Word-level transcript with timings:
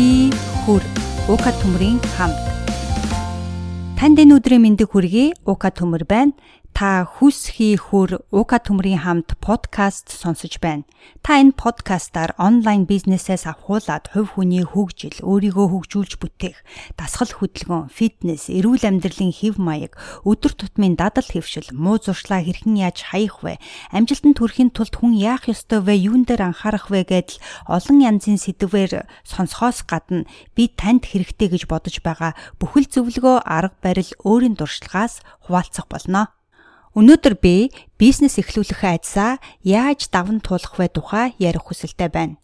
хий 0.00 0.32
хөр 0.64 0.82
уука 1.28 1.50
төмрийн 1.60 1.98
хамт 2.16 2.40
Танд 4.00 4.16
энэ 4.16 4.40
өдрийн 4.40 4.64
мэндийг 4.64 4.96
хүргэе. 4.96 5.36
Ука 5.44 5.68
төмөр 5.68 6.08
байна 6.08 6.32
та 6.80 7.04
хүс 7.04 7.52
хий 7.52 7.76
хөр 7.76 8.24
уука 8.32 8.56
төмрийн 8.56 9.04
хамт 9.04 9.36
подкаст 9.44 10.08
сонсож 10.08 10.56
байна. 10.64 10.88
Та 11.20 11.36
энэ 11.36 11.52
подкастаар 11.52 12.32
онлайн 12.40 12.88
бизнесээс 12.88 13.44
авахуулаад 13.44 14.08
хувь 14.08 14.40
хүний 14.40 14.64
хөгжил, 14.64 15.20
өөрийгөө 15.20 15.66
хөгжүүлж 15.76 16.16
бүтээх, 16.16 16.56
дасгал 16.96 17.36
хөдөлгөөн, 17.36 17.92
фитнес, 17.92 18.48
эрүүл 18.48 18.80
амьдралын 18.80 19.28
хэв 19.28 19.60
маяг, 19.60 19.92
өдөр 20.24 20.56
тутмын 20.56 20.96
дадал 20.96 21.28
хэвшил, 21.28 21.68
муу 21.76 22.00
зуршлаа 22.00 22.40
хэрхэн 22.40 22.80
яаж 22.80 23.12
хаях 23.12 23.44
вэ? 23.44 23.60
Амжилтанд 23.92 24.40
хүрэхин 24.40 24.72
тулд 24.72 24.96
хүн 24.96 25.20
яах 25.20 25.52
ёстой 25.52 25.84
вэ? 25.84 26.00
Юун 26.08 26.24
дээр 26.24 26.48
анхаарах 26.48 26.88
вэ 26.88 27.04
гэдэл 27.04 27.44
олон 27.68 28.00
янзын 28.08 28.40
сэдвээр 28.40 29.04
сонсохоос 29.28 29.84
гадна 29.84 30.24
би 30.56 30.72
танд 30.72 31.04
хэрэгтэй 31.04 31.52
гэж 31.52 31.68
бодож 31.68 32.00
байгаа 32.00 32.32
бүхэл 32.56 32.88
зөвлөгөө, 32.88 33.44
арга 33.44 33.76
барил 33.84 34.16
өөрийн 34.24 34.56
дуршлагаас 34.56 35.20
хуваалцах 35.44 35.84
болно. 35.84 36.39
Өнөөдөр 36.98 37.38
би 37.38 37.70
бизнес 38.02 38.34
эхлүүлэх 38.42 38.82
айдсаа 38.82 39.38
яаж 39.62 40.10
даван 40.10 40.42
туулах 40.42 40.74
вэ 40.74 40.90
тухай 40.90 41.38
ярих 41.38 41.70
хүсэлтэй 41.70 42.10
байна. 42.10 42.42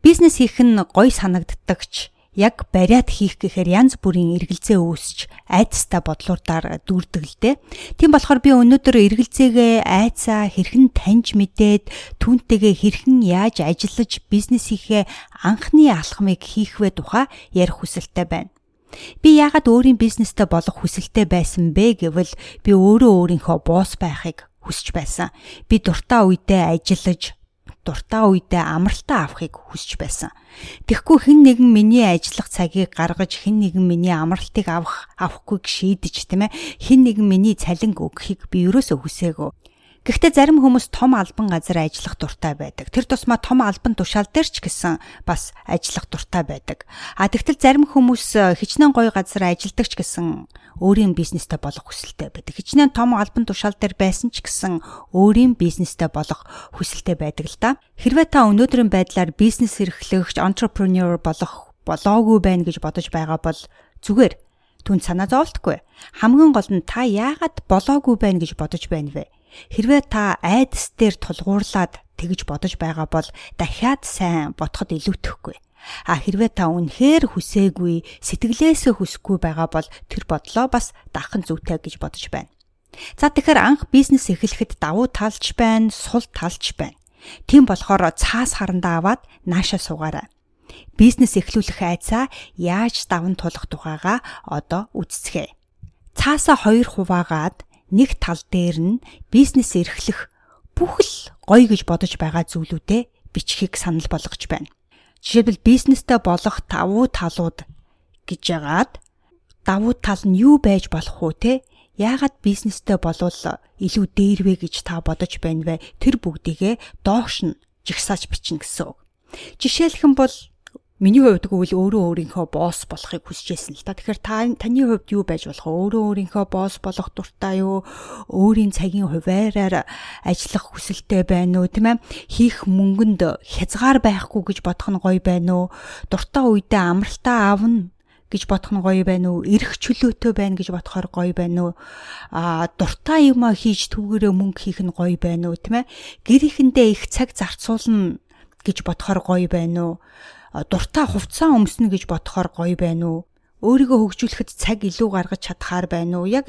Бизнес 0.00 0.40
хийх 0.40 0.56
нь 0.64 0.72
гоё 0.80 1.12
санагддагч 1.12 2.16
яг 2.32 2.64
бариад 2.72 3.12
хийх 3.12 3.36
гэхээр 3.36 3.68
янз 3.68 4.00
бүрийн 4.00 4.40
эргэлзээ 4.40 4.80
үүсч 4.80 5.28
айдастай 5.52 6.00
бодлуудаар 6.00 6.80
дүүрдэг 6.88 7.24
л 7.28 7.36
дээ. 7.40 7.54
Тийм 8.00 8.10
болохоор 8.16 8.40
би 8.40 8.56
өнөөдөр 8.56 8.96
эргэлзээгээ 9.04 9.84
айцаа 9.84 10.48
хэрхэн 10.48 10.96
таньж 10.96 11.36
мэдээд 11.36 11.92
түүнтэйгээ 12.20 12.74
хэрхэн 12.76 13.20
яаж 13.20 13.64
ажиллаж 13.64 14.24
бизнес 14.32 14.72
хийхээ 14.72 15.04
анхны 15.44 15.92
алхмыг 15.92 16.40
хийх 16.40 16.80
вэ 16.80 16.92
тухай 16.96 17.28
ярих 17.52 17.84
хүсэлтэй 17.84 18.24
байна. 18.24 18.55
Би 19.22 19.36
яагаад 19.36 19.66
өөрийн 19.66 19.98
бизнестэй 20.00 20.46
болох 20.46 20.82
хүсэлтэй 20.82 21.26
байсан 21.26 21.74
бэ 21.76 22.06
гэвэл 22.06 22.32
би 22.64 22.70
өөрөө 22.72 23.12
өөрийнхөө 23.20 23.58
босс 23.66 23.98
байхыг 23.98 24.46
хүсэж 24.62 24.94
байсан. 24.94 25.28
Би 25.70 25.78
дуртай 25.78 26.22
үедээ 26.26 26.74
ажиллаж 26.74 27.36
дуртай 27.86 28.22
үедээ 28.26 28.62
амралтаа 28.62 29.30
авахыг 29.30 29.54
хүсэж 29.54 29.94
байсан. 29.94 30.30
Тэгэхгүй 30.90 31.18
хэн 31.22 31.40
нэгэн 31.46 31.70
миний 31.70 32.02
ажиллах 32.02 32.50
цагийг 32.50 32.90
гаргаж 32.90 33.46
хэн 33.46 33.62
нэгэн 33.62 33.86
миний 33.86 34.10
амралтыг 34.10 34.66
авах 34.66 35.06
авахгүйг 35.14 35.64
шийдэж 35.70 36.26
тийм 36.26 36.50
ээ 36.50 36.54
хэн 36.82 37.00
нэгэн 37.06 37.26
миний 37.26 37.54
цалинг 37.54 38.02
өгөхийг 38.02 38.50
би 38.50 38.66
ерөөсөө 38.66 38.98
хүсээгүй. 38.98 39.50
Гэхдээ 40.06 40.38
зарим 40.38 40.62
хүмүүс 40.62 40.94
том 40.94 41.18
албан 41.18 41.50
газар 41.50 41.82
ажиллах 41.82 42.14
дуртай 42.14 42.54
байдаг. 42.54 42.94
Тэр 42.94 43.10
тусмаа 43.10 43.42
том 43.42 43.58
албан 43.58 43.98
тушаал 43.98 44.30
дээр 44.30 44.46
ч 44.46 44.62
гэсэн 44.62 45.02
бас 45.26 45.50
ажиллах 45.66 46.06
дуртай 46.06 46.46
байдаг. 46.46 46.86
А 47.18 47.26
тэгтэл 47.26 47.58
зарим 47.58 47.90
хүмүүс 47.90 48.38
э, 48.38 48.54
хичнээн 48.54 48.94
гоё 48.94 49.10
газар 49.10 49.50
ажилладаг 49.50 49.86
ч 49.90 49.98
гэсэн 49.98 50.46
өөрийн 50.78 51.18
бизнестэй 51.18 51.58
болох 51.58 51.90
хүсэлтэй 51.90 52.30
байдаг. 52.30 52.54
Хичнээн 52.54 52.94
том 52.94 53.18
албан 53.18 53.50
тушаал 53.50 53.74
дээр 53.74 53.98
байсан 53.98 54.30
ч 54.30 54.46
гэсэн 54.46 54.78
өөрийн 55.10 55.58
бизнестэй 55.58 56.06
болох 56.06 56.46
хүсэлтэй 56.78 57.18
байдаг 57.18 57.50
л 57.50 57.58
да. 57.58 57.70
Хэрвээ 57.98 58.30
та 58.30 58.46
өнөөдрийн 58.46 58.86
байдлаар 58.86 59.34
бизнес 59.34 59.82
эрхлэгч, 59.82 60.38
entrepreneur 60.38 61.18
болох 61.18 61.74
болоогүй 61.82 62.38
байна 62.38 62.62
гэж 62.62 62.78
бодож 62.78 63.10
байгаа 63.10 63.42
бол 63.42 63.58
зүгээр 64.06 64.38
түн 64.86 65.02
санаа 65.02 65.26
зовлтгүй. 65.26 65.82
Хамгийн 66.22 66.54
гол 66.54 66.70
нь 66.70 66.86
та 66.86 67.02
яагаад 67.02 67.66
болоогүй 67.66 68.14
байна 68.22 68.38
гэж 68.38 68.54
бодож 68.54 68.86
байна 68.86 69.10
вэ? 69.10 69.26
Хэрвээ 69.72 70.02
та 70.08 70.36
айдас 70.42 70.92
дээр 70.96 71.16
тулгуурлаад 71.20 72.00
тэгж 72.16 72.48
бодож 72.48 72.74
байгаа 72.80 73.06
бол 73.08 73.28
дахиад 73.60 74.02
сайн 74.04 74.56
бодоход 74.56 74.92
илүүтэхгүй. 74.96 75.56
А 76.06 76.18
хэрвээ 76.18 76.50
та 76.56 76.66
үнэхээр 76.72 77.30
хүсээгүй, 77.30 78.02
сэтгэлээсээ 78.18 78.98
хүсэхгүй 78.98 79.38
байгаа 79.38 79.68
бол 79.70 79.88
тэр 80.10 80.24
бодлоо 80.26 80.66
бас 80.66 80.90
дахин 81.14 81.46
зүйтэй 81.46 81.78
гэж 81.78 82.02
бодож 82.02 82.26
байна. 82.32 82.50
За 83.14 83.30
тэгэхээр 83.30 83.60
анх 83.60 83.82
бизнес 83.92 84.26
эхлэхэд 84.32 84.80
давуу 84.80 85.06
талч 85.06 85.54
байна, 85.54 85.92
сул 85.92 86.24
талч 86.32 86.74
байна. 86.74 86.96
Тийм 87.46 87.66
болохоор 87.68 88.10
цаас 88.16 88.58
харандаа 88.58 88.98
аваад 88.98 89.22
нааша 89.44 89.78
суугаарай. 89.78 90.26
Бизнес 90.96 91.36
эхлүүлэх 91.36 91.82
айцаа 91.82 92.32
яаж 92.56 93.06
даван 93.06 93.36
тулах 93.36 93.68
тухайга 93.68 94.24
одоо 94.42 94.88
үзцгээе. 94.96 95.54
Цаасаа 96.16 96.56
2 96.56 96.96
хуваагаад 96.96 97.65
нэг 97.90 98.18
тал 98.18 98.40
дээр 98.50 98.76
нь 98.78 98.96
бизнес 99.30 99.76
эрхлэх 99.76 100.30
бүх 100.74 101.00
л 101.00 101.14
гоё 101.46 101.66
гэж 101.70 101.86
бодож 101.86 102.12
байгаа 102.18 102.44
зүйлүүдээ 102.46 103.32
бичгийг 103.32 103.76
санал 103.78 104.06
болгож 104.10 104.42
байна. 104.50 104.68
Жишээлбэл 105.22 105.64
бизнестэй 105.64 106.18
болох 106.20 106.60
давуу 106.68 107.06
талууд 107.08 107.64
гэж 108.26 108.42
яагаад 108.50 108.92
давуу 109.66 109.94
тал 109.94 110.22
нь 110.26 110.38
юу 110.38 110.58
байж 110.58 110.90
болох 110.90 111.22
вэ 111.22 111.32
те? 111.38 111.52
Яагаад 111.96 112.36
бизнестэй 112.44 112.98
болвол 113.00 113.34
илүү 113.80 114.06
дээрвэ 114.12 114.54
гэж 114.62 114.84
та 114.84 115.00
бодож 115.00 115.40
байна 115.40 115.64
вэ? 115.64 115.74
Тэр 115.98 116.20
бүгдийгээ 116.20 116.78
доош 117.02 117.42
нь 117.42 117.58
жигсааж 117.86 118.28
бичнэ 118.28 118.60
гэсэн 118.60 118.92
үг. 118.92 118.98
Жишээлхэн 119.58 120.14
бол 120.14 120.32
Миний 120.96 121.20
хувьд 121.20 121.52
гэвэл 121.52 121.76
өөрөө 121.76 122.02
өөрийнхөө 122.08 122.56
босс 122.56 122.88
болохыг 122.88 123.28
хүсэжсэн 123.28 123.76
л 123.76 123.84
та. 123.84 123.92
Тэгэхээр 123.92 124.16
та 124.16 124.48
таны 124.56 124.80
хувьд 124.80 125.12
юу 125.12 125.28
байж 125.28 125.44
болох 125.44 125.68
вэ? 125.68 125.76
Өөрөө 125.76 126.02
өөрийнхөө 126.08 126.44
босс 126.48 126.80
болох 126.80 127.12
дуртай 127.12 127.60
юу? 127.60 127.84
Өөрийн 128.32 128.72
цагийн 128.72 129.12
хуваараар 129.12 129.84
ажиллах 130.24 130.72
хүсэлтэй 130.72 131.28
байна 131.28 131.60
уу? 131.60 131.68
Тийм 131.68 132.00
ээ? 132.00 132.00
Хийх 132.32 132.64
мөнгөнд 132.64 133.28
хязгаар 133.44 134.00
байхгүй 134.00 134.40
гэж 134.48 134.64
бодох 134.64 134.88
нь 134.88 134.96
гоё 134.96 135.20
байна 135.20 135.52
уу? 135.52 135.66
Дуртай 136.08 136.44
үедээ 136.48 136.80
амралтаа 136.80 137.52
авна 137.52 137.92
гэж 138.32 138.48
бодох 138.48 138.72
нь 138.72 138.80
гоё 138.80 139.04
байна 139.04 139.36
уу? 139.36 139.44
Ирэх 139.44 139.76
чөлөөтэй 139.76 140.32
байна 140.32 140.56
гэж 140.56 140.72
бодохоор 140.72 141.12
гоё 141.12 141.36
байна 141.36 141.60
уу? 141.60 141.72
Аа 142.32 142.72
дуртай 142.72 143.36
юмаа 143.36 143.52
хийж 143.52 143.92
түүгээрээ 143.92 144.32
мөнгө 144.32 144.64
хийх 144.64 144.80
нь 144.80 144.96
гоё 144.96 145.20
байна 145.20 145.52
уу? 145.52 145.60
Тийм 145.60 145.84
ээ? 145.84 145.90
Гэрийнхэндээ 146.24 146.88
их 146.88 147.04
цаг 147.12 147.36
зарцуулна 147.36 148.16
гэж 148.64 148.80
бодохоор 148.80 149.20
гоё 149.20 149.44
байна 149.52 149.80
уу? 149.84 149.96
Дуртай 150.64 151.04
хувцас 151.04 151.52
өмснө 151.52 151.92
гэж 151.92 152.08
бодохоор 152.08 152.48
гоё 152.54 152.76
байна 152.76 153.06
уу? 153.10 153.20
Өөрийгөө 153.60 153.98
хөгжүүлэхэд 154.00 154.50
цаг 154.52 154.84
илүү 154.84 155.08
гаргаж 155.12 155.40
чадхаар 155.48 155.86
байна 155.88 156.20
уу? 156.20 156.28
Яг 156.28 156.48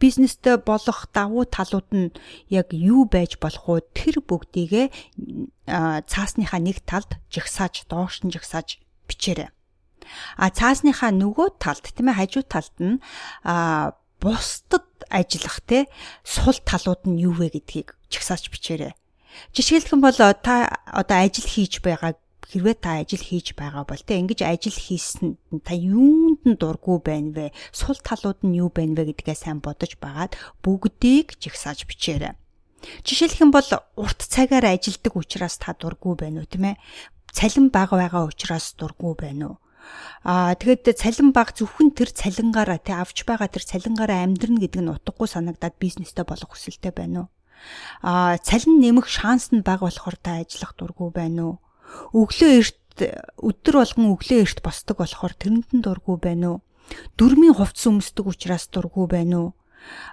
бизнестэй 0.00 0.56
болох 0.56 1.08
давуу 1.12 1.44
талууд 1.44 1.88
нь 1.92 2.12
яг 2.48 2.72
юу 2.72 3.04
байж 3.08 3.36
болох 3.40 3.64
вэ? 3.68 3.84
Тэр 3.96 4.24
бүгдийгээ 4.24 4.86
цаасныхаа 6.08 6.60
нэг 6.60 6.84
талд 6.84 7.20
жигсааж, 7.28 7.88
доош 7.88 8.24
нь 8.24 8.32
жигсааж 8.32 8.80
бичээрэй. 9.08 9.52
А 10.36 10.48
цаасныхаа 10.52 11.12
нөгөө 11.12 11.60
талд 11.60 11.84
тийм 11.92 12.12
ээ 12.12 12.18
хажуу 12.20 12.44
талд 12.44 12.76
нь 12.80 13.00
а 13.44 13.96
бусдад 14.20 14.88
ажиллах 15.08 15.60
те 15.64 15.86
сул 16.24 16.56
талууд 16.64 17.04
нь 17.08 17.20
юу 17.20 17.36
вэ 17.36 17.52
гэдгийг 17.52 17.96
жигсааж 18.08 18.48
бичээрэй. 18.48 18.92
Жишээлх 19.52 19.92
юм 19.92 20.00
бол 20.00 20.14
та 20.16 20.80
одоо 20.86 21.18
ажил 21.20 21.44
хийж 21.44 21.82
байгаа 21.84 22.16
хэрвээ 22.48 22.76
та 22.78 23.00
ажил 23.00 23.24
хийж 23.24 23.56
байгаа 23.56 23.84
бол 23.88 24.02
тэ 24.02 24.20
ингэж 24.20 24.40
ажил 24.44 24.76
хийсэн 24.76 25.36
та 25.64 25.72
юунд 25.72 26.44
нь 26.44 26.58
дурггүй 26.60 26.98
байна 27.00 27.30
вэ? 27.32 27.46
Сул 27.72 27.98
талууд 27.98 28.44
нь 28.44 28.60
юу 28.60 28.68
байна 28.68 29.00
вэ 29.00 29.12
гэдгээ 29.16 29.36
сайн 29.36 29.58
бодож 29.64 29.96
байгаад 29.98 30.36
бүгдийг 30.60 31.40
жигсааж 31.40 31.88
бичээрэй. 31.88 32.36
Жишээлх 33.04 33.40
юм 33.40 33.50
бол 33.50 33.64
урт 33.96 34.20
цагаар 34.20 34.76
ажилдаг 34.76 35.16
учраас 35.16 35.56
та 35.56 35.72
дурггүй 35.72 36.14
байна 36.20 36.44
уу 36.44 36.48
тийм 36.48 36.76
ээ? 36.76 36.80
Цалин 37.32 37.72
бага 37.72 37.96
байгаа 37.96 38.28
учраас 38.28 38.76
дурггүй 38.76 39.14
байна 39.16 39.44
уу? 39.48 39.56
Аа 40.24 40.56
тэгэд 40.56 40.96
цалин 40.96 41.32
баг 41.36 41.52
зөвхөн 41.52 41.92
тэр 41.92 42.08
цалингаараа 42.12 42.80
тий 42.80 42.96
авч 42.96 43.24
байгаа 43.28 43.48
тэр 43.52 43.64
цалингаараа 43.64 44.24
амьдрна 44.24 44.60
гэдэг 44.60 44.80
нь 44.80 44.92
утгагүй 44.92 45.28
санагдаад 45.28 45.76
бизнестэй 45.76 46.24
болох 46.24 46.52
хүсэлтэй 46.52 46.92
байна 46.92 47.28
уу? 47.28 47.28
Аа 48.04 48.40
цалин 48.40 48.80
нэмэх 48.80 49.08
шанс 49.08 49.52
нь 49.52 49.64
бага 49.64 49.88
болохоор 49.88 50.16
та 50.16 50.40
ажиллах 50.40 50.72
дурггүй 50.76 51.10
байна 51.12 51.42
уу? 51.44 51.54
Өглөө 52.14 52.50
эрт 52.60 52.78
өдөр 53.42 53.74
болгон 53.80 54.14
өглөө 54.14 54.38
эрт 54.44 54.58
босдог 54.62 55.02
болохоор 55.02 55.34
тэрэнд 55.34 55.68
нь 55.74 55.84
дурггүй 55.84 56.16
байна 56.22 56.46
уу? 56.50 56.58
Дөрмийн 57.18 57.54
хувцс 57.56 57.86
өмсдөг 57.90 58.26
учраас 58.30 58.70
дурггүй 58.70 59.06
байна 59.10 59.36
уу? 59.40 59.50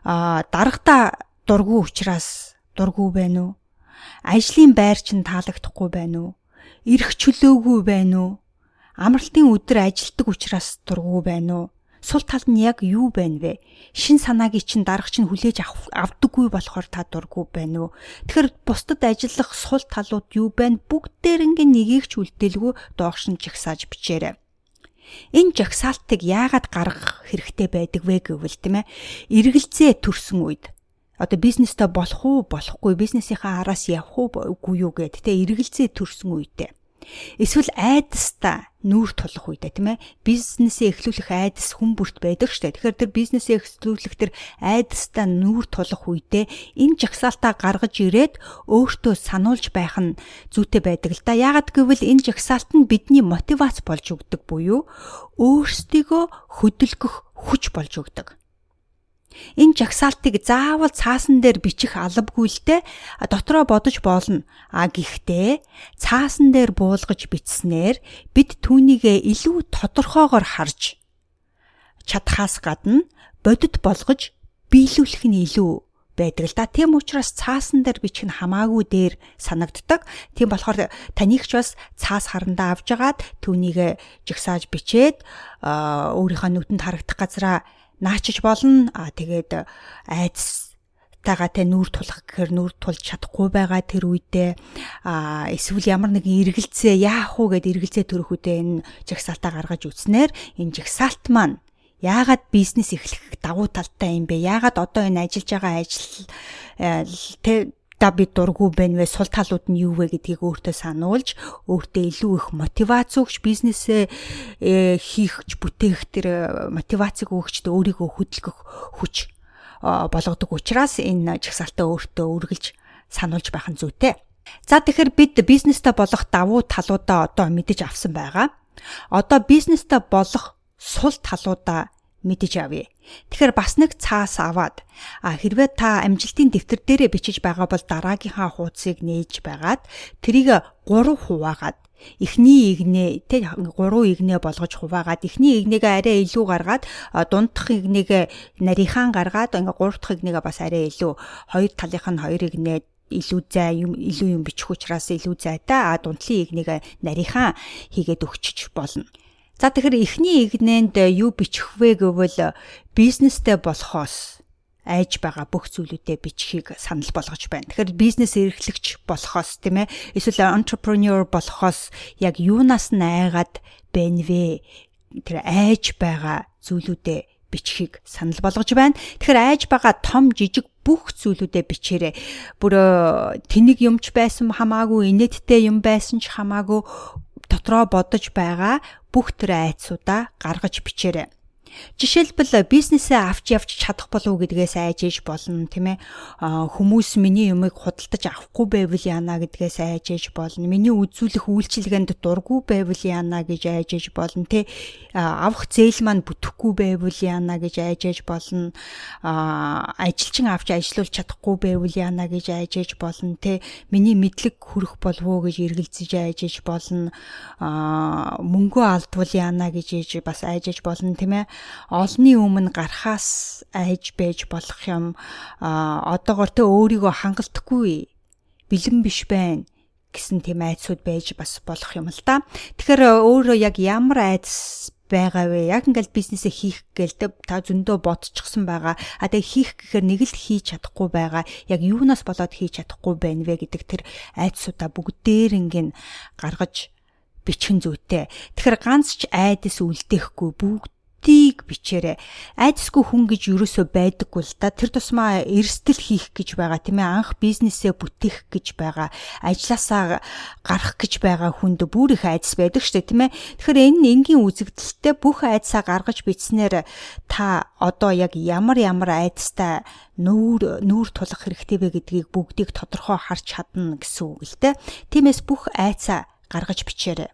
Аа 0.04 0.42
дарагта 0.50 1.14
дурггүй 1.48 1.80
учраас 1.86 2.58
дурггүй 2.78 3.10
байна 3.12 3.40
уу? 3.42 3.52
Ажлын 4.24 4.74
байр 4.74 4.98
чинь 4.98 5.26
таалагдахгүй 5.26 5.90
байна 5.90 6.18
уу? 6.22 6.32
Ирэх 6.86 7.14
чөлөөгүй 7.22 7.80
байна 7.86 8.18
уу? 8.22 8.32
Амралтын 8.98 9.50
өдөр 9.54 9.78
ажилтдаг 9.86 10.28
учраас 10.28 10.80
дурггүй 10.86 11.22
байна 11.22 11.54
уу? 11.58 11.68
Сул 12.02 12.26
тал 12.26 12.44
нь 12.50 12.60
яг 12.60 12.82
юу 12.82 13.14
байна 13.14 13.38
вэ? 13.38 13.54
Шин 13.94 14.18
санаагийн 14.18 14.66
чинь 14.66 14.86
дарагч 14.86 15.22
нь 15.22 15.30
хүлээж 15.30 15.62
авдаггүй 15.94 16.50
болохоор 16.50 16.88
та 16.90 17.06
дурггүй 17.06 17.46
байна 17.54 17.78
уу? 17.88 17.96
Тэгэхээр 18.26 18.50
бусдад 18.66 19.02
ажиллах 19.06 19.54
сул 19.54 19.86
талууд 19.86 20.28
юу 20.34 20.50
байна? 20.50 20.82
Бүгдээрнгийн 20.82 21.72
нэгийг 21.72 22.10
ч 22.10 22.18
үлдээлгүй 22.18 22.74
доогшин 22.98 23.38
жагсааж 23.38 23.86
бичээрэй. 23.86 24.36
Энэ 25.38 25.54
жагсаалтыг 25.54 26.26
яагаад 26.26 26.68
гаргах 26.74 27.22
хэрэгтэй 27.30 27.68
байдаг 27.70 28.02
вэ 28.08 28.18
гэвэл 28.26 28.58
тийм 28.58 28.82
ээ 28.82 28.90
эргэлзээ 29.30 30.02
төрсөн 30.02 30.40
үед 30.42 30.64
одоо 31.22 31.38
бизнестэй 31.38 31.90
болох 31.92 32.24
уу 32.26 32.48
болохгүй 32.48 32.96
бизнесийнхаа 32.96 33.62
араас 33.62 33.92
явах 33.92 34.16
уу 34.18 34.32
үгүй 34.56 34.88
юу 34.88 34.96
гэд 34.96 35.22
тэ 35.22 35.36
эргэлзээ 35.44 35.92
төрсөн 35.94 36.32
үедээ 36.32 36.72
Эсвэл 37.38 37.70
айдастаа 37.78 38.72
нүүр 38.82 39.14
тулах 39.14 39.46
үедээ 39.46 39.72
тийм 39.78 39.94
ээ 39.94 40.04
бизнесээ 40.26 40.90
эхлүүлэх 40.90 41.30
айдас 41.30 41.78
хүн 41.78 41.94
бүрт 41.94 42.18
байдаг 42.18 42.50
штэ. 42.50 42.74
Тэгэхээр 42.74 42.98
тэр 42.98 43.12
бизнесээ 43.14 43.56
эхлүүлэх 43.62 44.16
тэр 44.18 44.32
айдастаа 44.58 45.30
нүүр 45.30 45.70
тулах 45.70 46.04
үедээ 46.10 46.50
энэ 46.82 46.98
жагсаалтаа 46.98 47.54
гаргаж 47.54 47.94
ирээд 48.02 48.42
өөртөө 48.66 49.14
сануулж 49.14 49.70
байх 49.70 50.02
нь 50.02 50.18
зүйтэй 50.50 50.82
байдаг 50.82 51.14
л 51.14 51.22
да. 51.22 51.38
Яагад 51.38 51.70
гэвэл 51.70 52.02
энэ 52.02 52.26
жагсаалт 52.26 52.74
нь 52.74 52.90
бидний 52.90 53.22
мотивац 53.22 53.86
болж 53.86 54.06
өгдөг 54.18 54.42
буюу 54.50 54.90
өөрсдийгөө 55.38 56.24
хөдөлгөх 56.58 57.16
хүч 57.38 57.70
болж 57.70 57.94
өгдөг. 58.02 58.41
Энэ 59.56 59.76
жагсаалтыг 59.78 60.44
заавал 60.44 60.92
цаасан 60.92 61.42
дээр 61.42 61.60
бичих 61.64 61.98
албагүй 61.98 62.48
л 62.48 62.60
дээ 62.68 62.82
дотроо 63.32 63.64
бодож 63.66 64.00
болно. 64.04 64.44
А 64.72 64.88
гэхдээ 64.88 65.62
цаасан 65.98 66.52
дээр 66.52 66.72
буулгаж 66.76 67.28
бичснээр 67.32 67.98
бид 68.36 68.60
түүнийгээ 68.64 69.24
илүү 69.24 69.72
тодорхойгоор 69.72 70.46
харж 70.58 71.02
чадхаас 72.06 72.60
гадна 72.60 73.08
бодит 73.44 73.82
болгож 73.82 74.34
биелүүлэх 74.72 75.24
нь 75.28 75.44
илүү 75.46 75.74
байдаг 76.18 76.46
л 76.52 76.56
да. 76.56 76.66
Тийм 76.68 76.94
учраас 76.96 77.34
цаасан 77.34 77.84
дээр 77.84 78.00
бичих 78.04 78.28
нь 78.28 78.36
хамаагүй 78.36 78.84
дээр 78.86 79.14
санагддаг. 79.40 80.06
Тийм 80.36 80.52
болохоор 80.52 80.92
танийгч 81.18 81.52
бас 81.56 81.70
цаас 81.98 82.32
харандаа 82.32 82.76
авжгаад 82.78 83.24
түүнийг 83.42 83.98
жигсааж 84.28 84.70
бичээд 84.70 85.24
өөрийнхөө 85.64 86.50
нүдэнд 86.52 86.84
харагдах 86.84 87.18
газараа 87.18 87.58
наачиж 88.02 88.42
болно. 88.42 88.90
А 88.98 89.14
тэгээд 89.14 89.64
айдас 90.10 90.72
тага 91.22 91.48
тэ 91.54 91.70
нүүр 91.70 91.90
тулах 91.94 92.26
гэхээр 92.26 92.50
нүүр 92.50 92.74
тулж 92.82 93.02
чадахгүй 93.06 93.54
байгаа 93.54 93.86
тэр 93.86 94.10
үедээ 94.10 94.58
а 95.06 95.46
эсвэл 95.54 95.86
ямар 95.86 96.10
нэгэн 96.18 96.50
эргэлзээ 96.50 96.98
яах 96.98 97.38
вэ 97.38 97.62
гэд 97.62 97.70
эргэлзээ 97.78 98.06
төрөх 98.10 98.34
үедээ 98.34 98.58
энэ 98.58 98.82
жагсаалтаа 99.06 99.52
гаргаж 99.54 99.86
үтснээр 99.86 100.34
энэ 100.58 100.74
жагсаалт 100.82 101.30
маань 101.30 101.62
яагаад 102.02 102.50
бизнес 102.50 102.98
эхлэх 102.98 103.38
давуу 103.38 103.70
талтай 103.70 104.18
юм 104.18 104.26
бэ? 104.26 104.42
Яагаад 104.42 104.82
одоо 104.82 105.06
энэ 105.06 105.30
ажиллаж 105.30 105.50
байгаа 105.54 105.74
ажил 105.86 106.26
тэ 107.46 107.70
та 108.02 108.10
би 108.10 108.26
дургүй 108.26 108.74
байна 108.74 108.98
вэ? 108.98 109.06
Сул 109.06 109.30
талууд 109.30 109.70
нь 109.70 109.78
юу 109.86 109.94
вэ 109.94 110.10
гэдгийг 110.10 110.42
өөртөө 110.42 110.74
сануулж, 110.74 111.38
өөртөө 111.70 112.04
илүү 112.10 112.34
их 112.34 112.48
мотивац 112.50 113.14
өгч 113.22 113.46
бизнесээ 113.46 114.10
э, 114.58 114.98
хийхч 114.98 115.62
бүтээх 115.62 116.10
тэр 116.10 116.26
э, 116.26 116.38
мотивацийг 116.74 117.30
өгчд 117.30 117.70
өөрийгөө 117.70 118.10
хөдөлгөх 118.18 118.58
хүч 118.98 119.30
болгодог 119.82 120.50
учраас 120.50 120.98
энэ 120.98 121.42
жагсаалтаа 121.42 121.86
өөртөө 121.90 122.26
үргэлж 122.26 122.66
сануулж 123.10 123.48
байх 123.54 123.70
нь 123.70 123.78
зүйтэй. 123.78 124.18
За 124.66 124.82
тэгэхээр 124.82 125.12
бид 125.14 125.38
бизнестэй 125.46 125.94
болох 125.94 126.26
давуу 126.30 126.66
талуудаа 126.66 127.30
одоо 127.30 127.50
мэдэж 127.50 127.86
авсан 127.86 128.14
байгаа. 128.14 128.50
Одоо 129.10 129.46
бизнестэй 129.46 130.02
болох 130.02 130.58
сул 130.78 131.14
талуудаа 131.22 131.94
мэдэж 132.24 132.54
авъя. 132.62 132.88
Тэгэхээр 133.30 133.54
бас 133.58 133.76
нэг 133.82 133.98
цаас 133.98 134.38
аваад 134.40 134.86
хэрвээ 135.26 135.70
та 135.76 136.06
амжилтын 136.06 136.54
дэвтэр 136.54 136.82
дээрээ 136.86 137.10
бичиж 137.14 137.38
байгаа 137.42 137.68
бол 137.68 137.82
дараагийнхаа 137.82 138.50
хуудсыг 138.54 139.02
нээж 139.02 139.42
байгаад 139.42 139.82
тэрийг 140.22 140.62
3 140.86 141.18
хуваагаад 141.26 141.78
эхний 142.22 142.74
игнээ 142.74 143.26
тэ 143.30 143.46
3 143.46 143.74
игнээ 144.14 144.40
болгож 144.42 144.74
хуваагаад 144.78 145.26
эхний 145.26 145.62
игнээгээ 145.62 145.94
арай 146.02 146.18
илүү 146.26 146.46
гаргаад 146.50 146.84
дундах 147.30 147.68
игнээгээ 147.70 148.24
нарийнхан 148.62 149.10
гаргаад 149.14 149.58
ингээ 149.58 149.78
3 149.78 150.02
дахь 150.02 150.14
игнээгээ 150.18 150.46
бас 150.46 150.58
арай 150.62 150.90
илүү 150.90 151.14
хоёр 151.54 151.72
талынх 151.78 152.08
нь 152.10 152.22
хоёр 152.22 152.42
игнээ 152.50 152.80
илүү 153.12 153.42
зай 153.52 153.84
юм 153.84 153.94
илүү 153.94 154.30
юм 154.40 154.44
бичих 154.48 154.72
учраас 154.72 155.12
илүү 155.12 155.36
зайтай 155.36 155.82
а 155.94 156.00
дундлын 156.02 156.44
игнээгээ 156.48 156.80
нарийнхан 157.06 157.54
хийгээд 157.94 158.26
өгчөж 158.26 158.72
болно. 158.74 159.06
За 159.62 159.70
тэгэхээр 159.70 159.94
эхний 160.02 160.50
игнэнд 160.50 160.98
юу 160.98 161.30
бичих 161.38 161.78
вэ 161.78 161.94
гэвэл 162.02 162.58
бизнестэй 162.98 163.62
болохоос 163.62 164.42
айж 164.90 165.22
байгаа 165.22 165.46
бүх 165.46 165.70
зүйлүүдээ 165.70 166.18
бичхийг 166.18 166.74
санал 166.82 167.06
болгож 167.14 167.46
байна. 167.46 167.70
Тэгэхээр 167.70 167.94
бизнес 167.94 168.34
эрхлэгч 168.42 169.06
болохоос 169.06 169.62
тийм 169.62 169.86
ээ 169.86 170.18
эсвэл 170.18 170.50
entrepreneur 170.50 171.30
болохоос 171.30 171.94
яг 172.18 172.42
юунаас 172.42 172.90
нь 172.90 173.06
айгаад 173.06 173.62
байна 173.94 174.26
вэ? 174.26 174.66
Тэр 175.30 175.46
айж 175.46 175.94
байгаа 176.02 176.50
зүйлүүдээ 176.66 177.54
бичхийг 177.54 178.02
санал 178.02 178.42
болгож 178.42 178.74
байна. 178.74 178.98
Тэгэхээр 179.22 179.46
айж 179.46 179.70
байгаа 179.70 179.94
том 180.02 180.34
жижиг 180.34 180.66
бүх 180.82 181.14
зүйлүүдээ 181.14 181.64
бичээрэй. 181.70 182.14
Бүр 182.58 183.38
тэнэг 183.46 183.78
юмч 183.78 184.10
байсан 184.10 184.50
хамаагүй, 184.58 185.14
инээдтэй 185.14 185.70
юм 185.70 185.86
байсан 185.86 186.18
ч 186.18 186.34
хамаагүй 186.34 186.82
дотроо 187.52 187.86
бодож 187.86 188.32
байгаа 188.34 188.80
бүх 189.12 189.36
тэр 189.36 189.52
айцуудаа 189.52 190.32
гаргаж 190.40 190.80
бичээрэй. 190.82 191.28
Жишээлбэл 192.00 192.66
бизнесээ 192.66 193.20
авч 193.20 193.54
явж 193.54 193.70
чадах 193.78 194.10
болов 194.10 194.42
гэдгээс 194.42 194.76
айж 194.76 195.06
ээж 195.06 195.18
болно 195.22 195.68
тийм 195.70 195.94
ээ. 195.94 195.98
Хүмүүс 196.42 197.22
миний 197.22 197.54
юмыг 197.54 197.78
худалдаж 197.78 198.26
авахгүй 198.26 198.66
байвал 198.90 199.06
яана 199.06 199.38
гэдгээс 199.38 199.78
айж 199.80 200.12
ээж 200.12 200.26
болно. 200.34 200.66
Миний 200.66 200.90
үзүүлэх 200.90 201.46
үйлчилгээнд 201.46 202.18
дургүй 202.20 202.66
байвал 202.66 203.02
яана 203.06 203.46
гэж 203.46 203.62
айж 203.70 203.90
ээж 203.96 204.06
болно 204.18 204.46
тий. 204.50 204.66
Авах 205.14 205.70
зээл 205.70 206.02
маань 206.02 206.26
бүтэхгүй 206.26 206.72
байвал 206.74 207.20
яана 207.22 207.60
гэж 207.62 207.76
айж 207.86 208.02
ээж 208.10 208.20
болно. 208.26 208.74
Ажилчин 209.22 210.50
авч 210.50 210.74
ажилуулж 210.74 211.12
чадахгүй 211.14 211.56
байвал 211.70 211.94
яана 211.94 212.26
гэж 212.26 212.50
айж 212.50 212.82
ээж 212.82 212.92
болно 212.98 213.38
тий. 213.38 213.62
Миний 213.92 214.16
мэдлэг 214.18 214.58
хүрэх 214.58 214.98
болов 214.98 215.28
уу 215.28 215.46
гэж 215.46 215.62
эргэлзэж 215.70 216.12
айж 216.18 216.40
ээж 216.50 216.66
болно. 216.66 217.14
Мөнгөө 217.62 218.86
алдвал 218.90 219.32
яана 219.32 219.70
гэж 219.70 220.02
ээж 220.02 220.12
бас 220.26 220.42
айж 220.44 220.72
ээж 220.72 220.82
болно 220.82 221.14
тийм 221.14 221.38
ээ 221.44 221.46
олонний 221.90 222.38
өмнө 222.38 222.72
гарахаас 222.72 223.64
айж 223.74 224.14
байж 224.18 224.46
болох 224.48 224.82
юм 224.88 225.18
одоогор 225.60 226.50
тэ 226.52 226.64
өөрийгөө 226.64 227.14
хангалтгүй 227.24 228.12
бэлэн 228.72 229.00
биш 229.04 229.28
байна 229.28 229.68
гэсэн 230.12 230.44
тийм 230.44 230.60
айдсууд 230.64 231.02
байж 231.08 231.34
бас 231.40 231.60
болох 231.64 231.96
юм 231.96 232.12
л 232.12 232.22
да. 232.28 232.44
Тэгэхээр 232.76 233.24
өөрөө 233.24 233.58
яг 233.58 233.76
ямар 233.80 234.20
айдас 234.36 234.92
байгаа 235.12 235.52
вэ? 235.52 235.72
Яг 235.72 235.88
ингээл 235.92 236.12
бизнесээ 236.12 236.52
хийх 236.52 236.80
гээл 236.96 237.16
та 237.48 237.60
зөндөө 237.60 237.98
бодчихсон 238.00 238.64
байгаа. 238.64 238.96
А 239.20 239.28
тэгээ 239.28 239.52
хийх 239.52 239.72
гэхээр 239.76 240.06
нэг 240.08 240.20
л 240.24 240.36
хийж 240.36 240.76
чадахгүй 240.76 241.08
байгаа. 241.12 241.44
Яг 241.68 241.84
юунаас 241.84 242.24
болоод 242.24 242.52
хийж 242.56 242.80
чадахгүй 242.80 243.16
байна 243.20 243.44
вэ 243.44 243.68
гэдэг 243.68 243.84
тэр 243.84 244.02
айдсуудаа 244.40 244.88
бүгдээр 244.92 245.52
ингээд 245.52 245.92
гаргаж 246.40 246.92
бичих 247.44 247.84
зүйтэй. 247.84 248.32
Тэгэхээр 248.56 248.78
ганц 248.80 249.08
ч 249.20 249.22
айдас 249.32 249.84
үлдээхгүй 249.84 250.52
бүгд 250.56 250.92
бүгдийг 251.22 251.70
бичээрэй. 251.70 252.18
Айдсгүй 252.58 253.06
хүн 253.06 253.30
гэж 253.30 253.54
юусоо 253.54 253.86
байдаггүй 253.86 254.42
л 254.42 254.54
да. 254.58 254.74
Тэр 254.74 254.90
тусмаа 254.90 255.46
эрсдэл 255.46 256.02
хийх 256.02 256.34
гэж 256.34 256.58
байгаа 256.58 256.82
тийм 256.82 256.98
ээ. 256.98 257.22
Анх 257.22 257.38
бизнесээ 257.38 257.94
бүтээх 257.94 258.50
гэж 258.50 258.74
байгаа. 258.74 259.14
Ажлаасаа 259.46 260.18
гарах 260.66 260.98
гэж 260.98 261.22
байгаа 261.22 261.54
хүнд 261.54 261.86
бүр 261.86 262.18
их 262.18 262.26
айдас 262.26 262.58
байдаг 262.58 262.82
штэ 262.82 263.06
тийм 263.06 263.30
ээ. 263.30 263.36
Тэгэхээр 263.62 264.02
энэ 264.02 264.10
энгийн 264.18 264.42
үзэгдэлтэй 264.42 265.14
бүх 265.14 265.46
айдсаа 265.46 265.86
гаргаж 265.86 266.26
бичснээр 266.26 266.90
та 267.30 267.70
одоо 267.78 268.10
яг 268.10 268.34
ямар 268.34 268.82
ямар 268.82 269.30
айдастай 269.30 269.86
нүүр 270.18 270.82
нүүр 270.82 271.08
тулах 271.14 271.46
хэрэгтэй 271.46 271.78
вэ 271.78 271.90
гэдгийг 272.02 272.34
бүгдийг 272.34 272.74
тодорхой 272.74 273.22
харж 273.22 273.46
чадна 273.46 274.02
гэсэн 274.02 274.26
үг 274.26 274.42
л 274.42 274.58
дээ. 274.58 274.74
Тиймээс 275.14 275.46
бүх 275.46 275.70
айцаа 275.78 276.26
гаргаж 276.50 276.82
бичээрэй. 276.82 277.30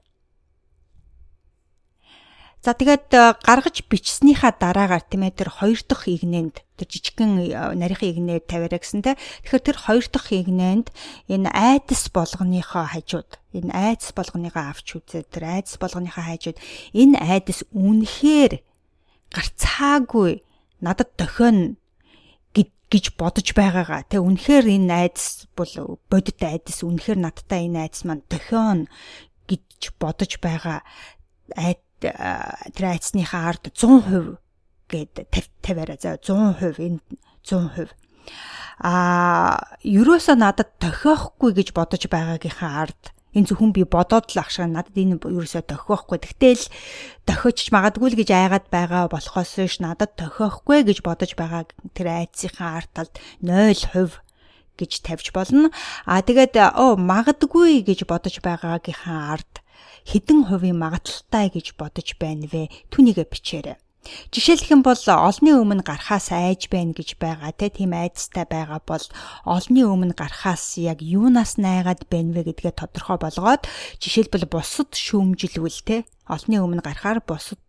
За 2.67 2.75
тэгээд 2.75 3.15
э, 3.15 3.39
гаргаж 3.47 3.87
бичснийхаа 3.87 4.51
дараагаар 4.51 4.99
тийм 4.99 5.23
ээ 5.23 5.39
тэр 5.39 5.55
хоёр 5.55 5.79
дахь 5.87 6.11
игнэнд 6.11 6.67
тэр 6.75 6.87
жижигхэн 6.91 7.47
нарийнхын 7.79 8.11
игнээ 8.11 8.43
тавиараа 8.43 8.83
гэсэн 8.83 9.07
те. 9.07 9.15
Тэгэхээр 9.47 9.63
тэр 9.71 9.77
хоёр 9.79 10.03
дахь 10.11 10.35
игнэнд 10.35 10.91
энэ 11.31 11.47
айдас 11.47 12.11
болгоныхоо 12.11 12.91
хажууд 12.91 13.39
энэ 13.55 13.71
айдас 13.71 14.11
болгоныхоо 14.11 14.67
авч 14.67 14.99
үзээ 14.99 15.23
тэр 15.31 15.43
айдас 15.47 15.79
болгоныхоо 15.79 16.27
хажууд 16.27 16.59
энэ 16.91 17.15
айдас 17.23 17.63
үнэхээр 17.71 18.59
гарцаагүй 19.31 20.43
надад 20.83 21.15
дохион 21.15 21.79
гэж 22.91 23.15
бодож 23.15 23.47
байгаагаа 23.55 24.11
тэ 24.11 24.19
үнэхээр 24.19 24.67
энэ 24.75 24.91
айдас 25.07 25.47
бол 25.55 26.03
бодит 26.11 26.43
айдас 26.43 26.83
үнэхээр 26.83 27.15
надтай 27.15 27.71
энэ 27.71 27.87
айдас 27.87 28.03
маань 28.03 28.27
дохион 28.27 28.91
гэж 29.47 29.95
бодож 29.99 30.35
байгаа 30.43 30.83
айд 31.55 31.79
тэр 32.01 32.85
айцныхаа 32.85 33.53
ард 33.53 33.73
100% 33.73 34.37
гээд 34.87 35.13
тавиараа 35.61 35.97
за 35.99 36.17
100% 36.21 36.79
энэ 36.79 36.99
100% 37.43 37.91
а 38.77 39.57
ерөөсөө 39.81 40.37
надад 40.37 40.69
тохиохгүй 40.77 41.57
гэж 41.57 41.73
бодож 41.73 42.05
байгаагийнхаа 42.05 42.73
ард 42.85 43.01
энэ 43.33 43.49
зөвхөн 43.49 43.73
би 43.73 43.83
бодоод 43.89 44.29
л 44.29 44.41
ахшаа 44.41 44.69
надад 44.69 44.93
энэ 44.93 45.17
ерөөсөө 45.17 45.65
тохиохгүй. 45.65 46.21
Тэгтэл 46.21 46.65
тохиоч 47.25 47.73
магадгүй 47.73 48.13
л 48.13 48.19
гэж 48.21 48.29
айгаад 48.33 48.65
байгаа 48.69 49.09
болохоос 49.09 49.57
ш 49.65 49.81
надад 49.81 50.13
тохиохгүй 50.13 50.85
гэж 50.85 51.01
бодож 51.01 51.33
байгаа 51.33 51.65
тэр 51.97 52.07
айцсийнхаа 52.21 52.85
ард 52.85 52.89
талд 52.93 53.13
0% 53.41 54.21
гэж 54.77 54.91
тавьж 55.01 55.33
болно. 55.33 55.73
А 56.05 56.21
тэгээд 56.21 56.53
оо 56.77 56.97
магадгүй 57.01 57.81
гэж 57.81 58.05
бодож 58.05 58.37
байгаагийнхаа 58.45 59.41
ард 59.41 59.65
хэдэн 60.07 60.47
хувийн 60.47 60.79
магадлалтай 60.79 61.51
гэж 61.51 61.75
бодож 61.75 62.15
байна 62.15 62.47
вэ? 62.47 62.71
Түүнийгэ 62.91 63.27
бичээрэй. 63.27 63.77
Жишээлх 64.31 64.71
юм 64.71 64.81
бол 64.87 64.95
олны 64.95 65.51
өмнө 65.51 65.83
гарахаас 65.83 66.31
айж 66.31 66.71
байна 66.71 66.95
гэж 66.95 67.19
байгаа 67.19 67.51
те 67.51 67.67
тийм 67.67 67.91
айдастай 67.91 68.47
байгаа 68.47 68.79
бол 68.87 69.03
олны 69.43 69.83
өмнө 69.83 70.15
гарахаас 70.15 70.79
яг 70.79 71.03
юунаас 71.03 71.59
найгаад 71.59 72.07
байна 72.07 72.31
вэ 72.39 72.47
гэдгээ 72.47 72.79
тодорхой 72.79 73.19
болгоод 73.19 73.67
жишээлбэл 73.99 74.47
бусад 74.47 74.95
шүүмжилвэл 74.95 75.79
те 75.83 75.97
олны 76.31 76.55
өмнө 76.63 76.87
гарахаар 76.87 77.19
бусад 77.19 77.59